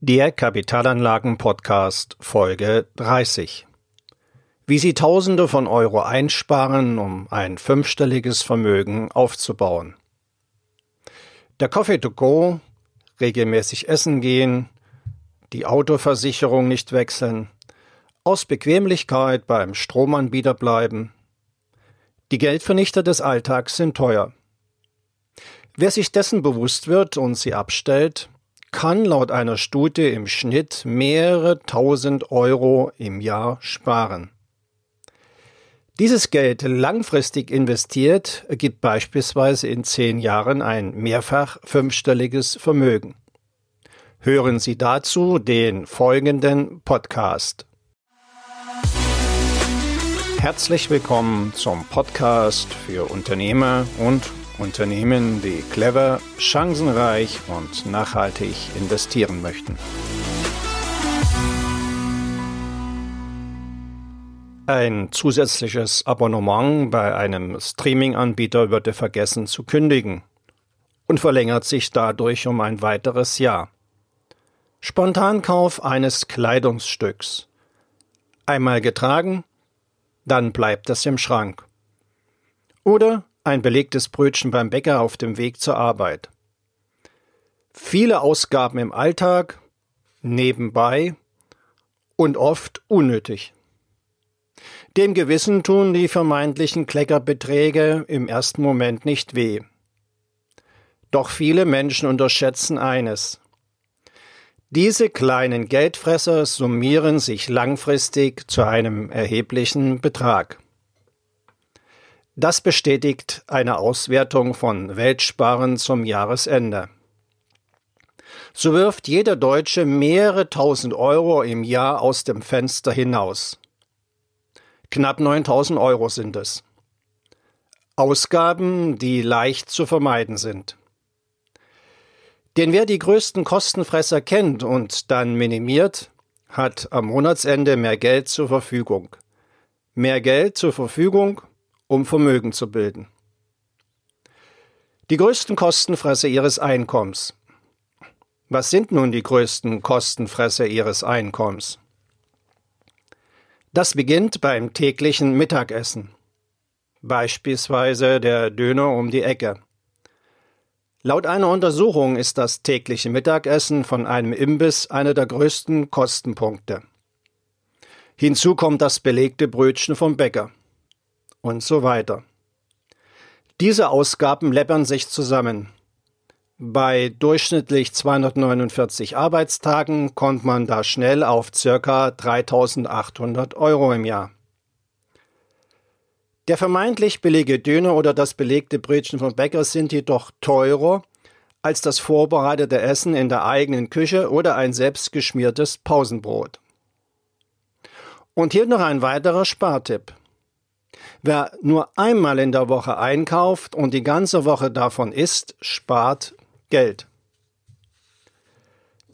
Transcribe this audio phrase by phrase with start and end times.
[0.00, 3.66] Der Kapitalanlagen-Podcast Folge 30.
[4.64, 9.96] Wie Sie Tausende von Euro einsparen, um ein fünfstelliges Vermögen aufzubauen.
[11.58, 12.60] Der Coffee to go,
[13.20, 14.68] regelmäßig essen gehen,
[15.52, 17.48] die Autoversicherung nicht wechseln,
[18.22, 21.12] aus Bequemlichkeit beim Stromanbieter bleiben.
[22.30, 24.32] Die Geldvernichter des Alltags sind teuer.
[25.76, 28.28] Wer sich dessen bewusst wird und sie abstellt,
[28.70, 34.30] kann laut einer Studie im Schnitt mehrere tausend Euro im Jahr sparen.
[35.98, 43.16] Dieses Geld langfristig investiert ergibt beispielsweise in zehn Jahren ein mehrfach fünfstelliges Vermögen.
[44.20, 47.66] Hören Sie dazu den folgenden Podcast.
[50.38, 59.78] Herzlich willkommen zum Podcast für Unternehmer und Unternehmen, die clever, chancenreich und nachhaltig investieren möchten.
[64.66, 70.22] Ein zusätzliches Abonnement bei einem Streaming-Anbieter würde vergessen zu kündigen
[71.06, 73.70] und verlängert sich dadurch um ein weiteres Jahr.
[74.80, 77.48] Spontankauf eines Kleidungsstücks.
[78.44, 79.44] Einmal getragen,
[80.26, 81.64] dann bleibt es im Schrank.
[82.84, 86.28] Oder ein belegtes Brötchen beim Bäcker auf dem Weg zur Arbeit.
[87.72, 89.60] Viele Ausgaben im Alltag,
[90.22, 91.14] nebenbei
[92.16, 93.52] und oft unnötig.
[94.96, 99.60] Dem Gewissen tun die vermeintlichen Kleckerbeträge im ersten Moment nicht weh.
[101.10, 103.40] Doch viele Menschen unterschätzen eines.
[104.70, 110.58] Diese kleinen Geldfresser summieren sich langfristig zu einem erheblichen Betrag.
[112.40, 116.88] Das bestätigt eine Auswertung von Weltsparen zum Jahresende.
[118.54, 123.58] So wirft jeder Deutsche mehrere tausend Euro im Jahr aus dem Fenster hinaus.
[124.92, 126.62] Knapp 9000 Euro sind es.
[127.96, 130.76] Ausgaben, die leicht zu vermeiden sind.
[132.56, 136.12] Denn wer die größten Kostenfresser kennt und dann minimiert,
[136.48, 139.16] hat am Monatsende mehr Geld zur Verfügung.
[139.96, 141.42] Mehr Geld zur Verfügung
[141.88, 143.08] um Vermögen zu bilden.
[145.10, 147.34] Die größten Kostenfresser ihres Einkommens.
[148.50, 151.78] Was sind nun die größten Kostenfresser ihres Einkommens?
[153.72, 156.10] Das beginnt beim täglichen Mittagessen.
[157.00, 159.60] Beispielsweise der Döner um die Ecke.
[161.02, 166.82] Laut einer Untersuchung ist das tägliche Mittagessen von einem Imbiss einer der größten Kostenpunkte.
[168.16, 170.50] Hinzu kommt das belegte Brötchen vom Bäcker
[171.48, 172.22] und so weiter.
[173.60, 175.70] Diese Ausgaben läppern sich zusammen.
[176.58, 182.10] Bei durchschnittlich 249 Arbeitstagen kommt man da schnell auf ca.
[182.10, 184.30] 3800 Euro im Jahr.
[186.48, 191.02] Der vermeintlich billige Döner oder das belegte Brötchen vom Bäcker sind jedoch teurer
[191.62, 196.60] als das vorbereitete Essen in der eigenen Küche oder ein selbstgeschmiertes Pausenbrot.
[198.34, 200.14] Und hier noch ein weiterer Spartipp.
[201.22, 206.34] Wer nur einmal in der Woche einkauft und die ganze Woche davon isst, spart
[206.70, 207.08] Geld.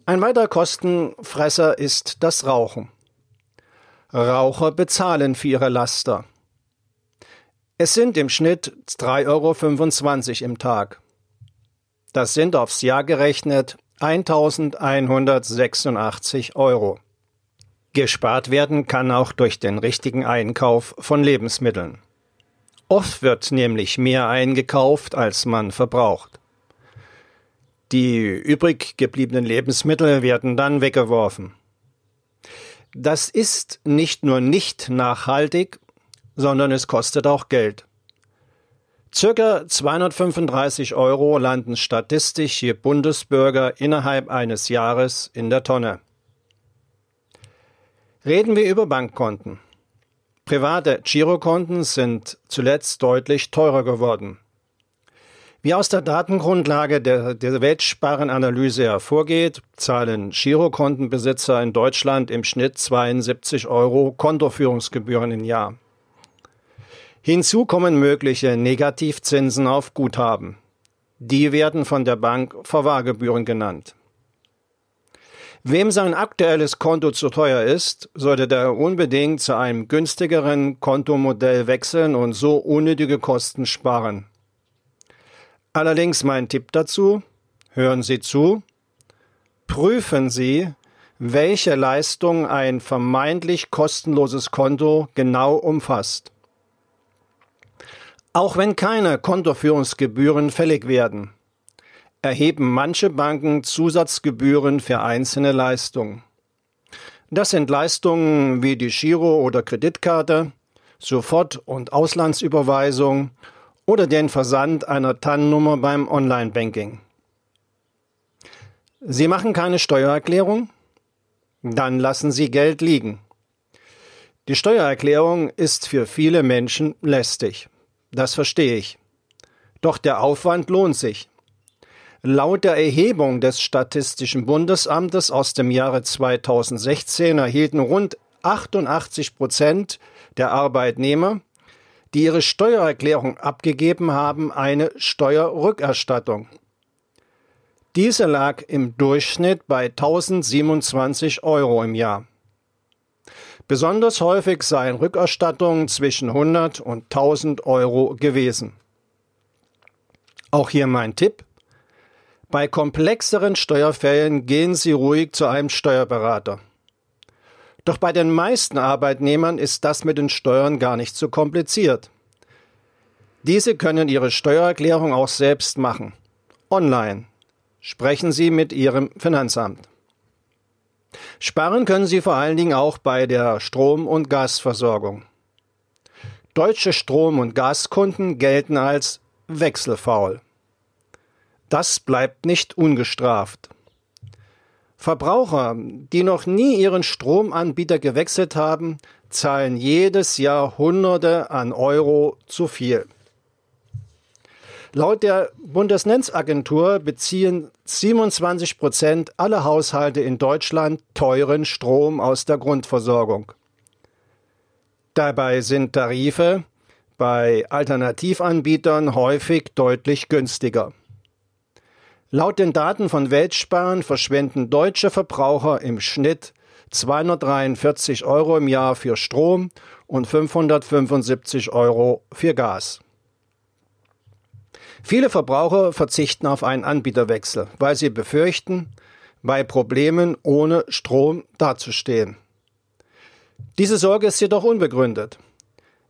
[0.07, 2.91] Ein weiterer Kostenfresser ist das Rauchen.
[4.13, 6.25] Raucher bezahlen für ihre Laster.
[7.79, 11.01] Es sind im Schnitt 3,25 Euro im Tag.
[12.13, 17.01] Das sind aufs Jahr gerechnet 1186 Euro.
[17.95, 21.99] Gespart werden kann auch durch den richtigen Einkauf von Lebensmitteln.
[22.89, 26.41] Oft wird nämlich mehr eingekauft, als man verbraucht.
[27.93, 31.55] Die übrig gebliebenen Lebensmittel werden dann weggeworfen.
[32.95, 35.79] Das ist nicht nur nicht nachhaltig,
[36.37, 37.87] sondern es kostet auch Geld.
[39.15, 46.01] Circa 235 Euro landen statistisch hier Bundesbürger innerhalb eines Jahres in der Tonne.
[48.27, 49.59] Reden wir über Bankkonten.
[50.47, 54.39] Private Girokonten sind zuletzt deutlich teurer geworden.
[55.61, 63.67] Wie aus der Datengrundlage der, der Weltsparenanalyse hervorgeht, zahlen Girokontenbesitzer in Deutschland im Schnitt 72
[63.67, 65.75] Euro Kontoführungsgebühren im Jahr.
[67.21, 70.57] Hinzu kommen mögliche Negativzinsen auf Guthaben.
[71.19, 73.95] Die werden von der Bank Verwahrgebühren genannt.
[75.67, 82.15] Wem sein aktuelles Konto zu teuer ist, sollte der unbedingt zu einem günstigeren Kontomodell wechseln
[82.15, 84.27] und so unnötige Kosten sparen.
[85.73, 87.23] Allerdings mein Tipp dazu,
[87.71, 88.63] hören Sie zu,
[89.67, 90.69] prüfen Sie,
[91.19, 96.31] welche Leistung ein vermeintlich kostenloses Konto genau umfasst.
[98.35, 101.31] Auch wenn keine Kontoführungsgebühren fällig werden,
[102.25, 106.23] erheben manche Banken Zusatzgebühren für einzelne Leistungen.
[107.31, 110.53] Das sind Leistungen wie die Giro- oder Kreditkarte,
[110.99, 113.31] Sofort- und Auslandsüberweisung
[113.87, 117.01] oder den Versand einer TAN-Nummer beim Online-Banking.
[119.01, 120.71] Sie machen keine Steuererklärung?
[121.63, 123.19] Dann lassen Sie Geld liegen.
[124.49, 127.69] Die Steuererklärung ist für viele Menschen lästig.
[128.13, 128.99] Das verstehe ich.
[129.81, 131.29] Doch der Aufwand lohnt sich.
[132.27, 139.99] Laut der Erhebung des Statistischen Bundesamtes aus dem Jahre 2016 erhielten rund 88 Prozent
[140.39, 141.43] der Arbeitnehmer,
[142.15, 146.49] die ihre Steuererklärung abgegeben haben, eine Steuerrückerstattung.
[147.95, 152.25] Diese lag im Durchschnitt bei 1027 Euro im Jahr.
[153.69, 158.73] Besonders häufig seien Rückerstattungen zwischen 100 und 1000 Euro gewesen.
[160.51, 161.45] Auch hier mein Tipp.
[162.51, 166.61] Bei komplexeren Steuerfällen gehen Sie ruhig zu einem Steuerberater.
[167.85, 172.11] Doch bei den meisten Arbeitnehmern ist das mit den Steuern gar nicht so kompliziert.
[173.43, 176.15] Diese können ihre Steuererklärung auch selbst machen.
[176.71, 177.27] Online.
[177.81, 179.87] Sprechen Sie mit Ihrem Finanzamt.
[181.39, 185.25] Sparen können Sie vor allen Dingen auch bei der Strom- und Gasversorgung.
[186.55, 190.41] Deutsche Strom- und Gaskunden gelten als wechselfaul.
[191.75, 193.69] Das bleibt nicht ungestraft.
[194.97, 198.99] Verbraucher, die noch nie ihren Stromanbieter gewechselt haben,
[199.29, 203.07] zahlen jedes Jahr Hunderte an Euro zu viel.
[204.93, 213.51] Laut der Bundesnetzagentur beziehen 27 Prozent aller Haushalte in Deutschland teuren Strom aus der Grundversorgung.
[215.15, 216.63] Dabei sind Tarife
[217.19, 220.93] bei Alternativanbietern häufig deutlich günstiger.
[222.35, 226.53] Laut den Daten von Weltsparen verschwenden deutsche Verbraucher im Schnitt
[226.91, 229.71] 243 Euro im Jahr für Strom
[230.09, 232.99] und 575 Euro für Gas.
[235.05, 238.91] Viele Verbraucher verzichten auf einen Anbieterwechsel, weil sie befürchten,
[239.45, 242.37] bei Problemen ohne Strom dazustehen.
[243.79, 245.39] Diese Sorge ist jedoch unbegründet.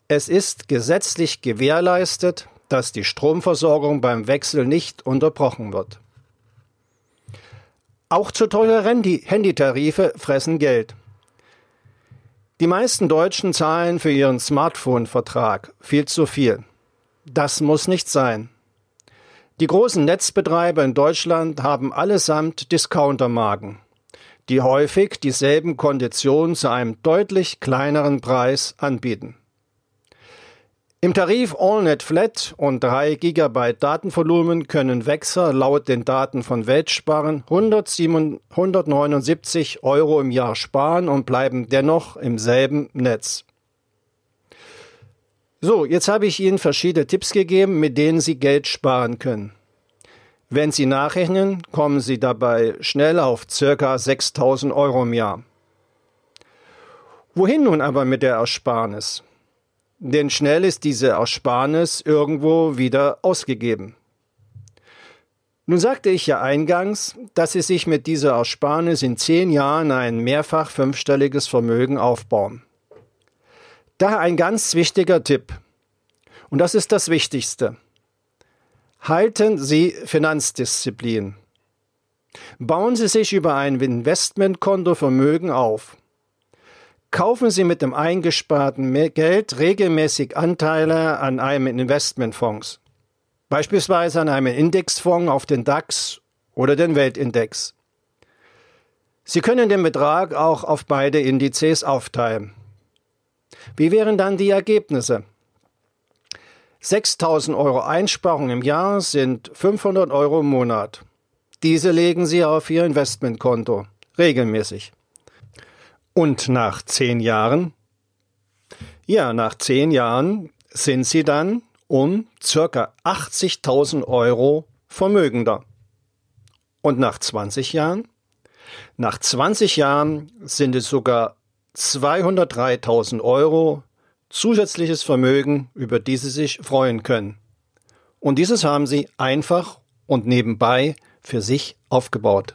[0.09, 6.01] Es ist gesetzlich gewährleistet, dass die Stromversorgung beim Wechsel nicht unterbrochen wird.
[8.15, 10.95] Auch zu teure Handytarife fressen Geld.
[12.61, 16.63] Die meisten Deutschen zahlen für ihren Smartphone-Vertrag viel zu viel.
[17.27, 18.51] Das muss nicht sein.
[19.59, 23.79] Die großen Netzbetreiber in Deutschland haben allesamt Discountermarken,
[24.49, 29.35] die häufig dieselben Konditionen zu einem deutlich kleineren Preis anbieten.
[31.05, 37.45] Im Tarif AllNet Flat und 3 GB Datenvolumen können Wechser laut den Daten von Weltsparen
[37.47, 43.45] 179 Euro im Jahr sparen und bleiben dennoch im selben Netz.
[45.61, 49.53] So, jetzt habe ich Ihnen verschiedene Tipps gegeben, mit denen Sie Geld sparen können.
[50.49, 55.43] Wenn Sie nachrechnen, kommen Sie dabei schnell auf circa 6000 Euro im Jahr.
[57.35, 59.23] Wohin nun aber mit der Ersparnis?
[60.07, 63.97] Denn schnell ist diese Ersparnis irgendwo wieder ausgegeben.
[65.65, 70.19] Nun sagte ich ja eingangs, dass Sie sich mit dieser Ersparnis in zehn Jahren ein
[70.19, 72.63] mehrfach fünfstelliges Vermögen aufbauen.
[73.97, 75.55] Daher ein ganz wichtiger Tipp.
[76.51, 77.79] Und das ist das Wichtigste.
[79.01, 81.37] Halten Sie Finanzdisziplin.
[82.59, 85.97] Bauen Sie sich über ein Investmentkonto Vermögen auf.
[87.15, 92.81] Kaufen Sie mit dem eingesparten Geld regelmäßig Anteile an einem Investmentfonds.
[93.49, 96.21] Beispielsweise an einem Indexfonds auf den DAX
[96.57, 97.77] oder den Weltindex.
[99.23, 102.53] Sie können den Betrag auch auf beide Indizes aufteilen.
[103.77, 105.23] Wie wären dann die Ergebnisse?
[106.81, 111.05] 6000 Euro Einsparung im Jahr sind 500 Euro im Monat.
[111.63, 113.87] Diese legen Sie auf Ihr Investmentkonto
[114.19, 114.91] regelmäßig.
[116.17, 117.73] Und nach zehn Jahren?
[119.05, 125.65] Ja, nach zehn Jahren sind Sie dann um circa 80.000 Euro vermögender.
[126.83, 128.07] Und nach 20 Jahren?
[128.97, 131.37] Nach 20 Jahren sind es sogar
[131.77, 133.83] 203.000 Euro
[134.29, 137.39] zusätzliches Vermögen, über die Sie sich freuen können.
[138.21, 142.55] Und dieses haben Sie einfach und nebenbei für sich aufgebaut.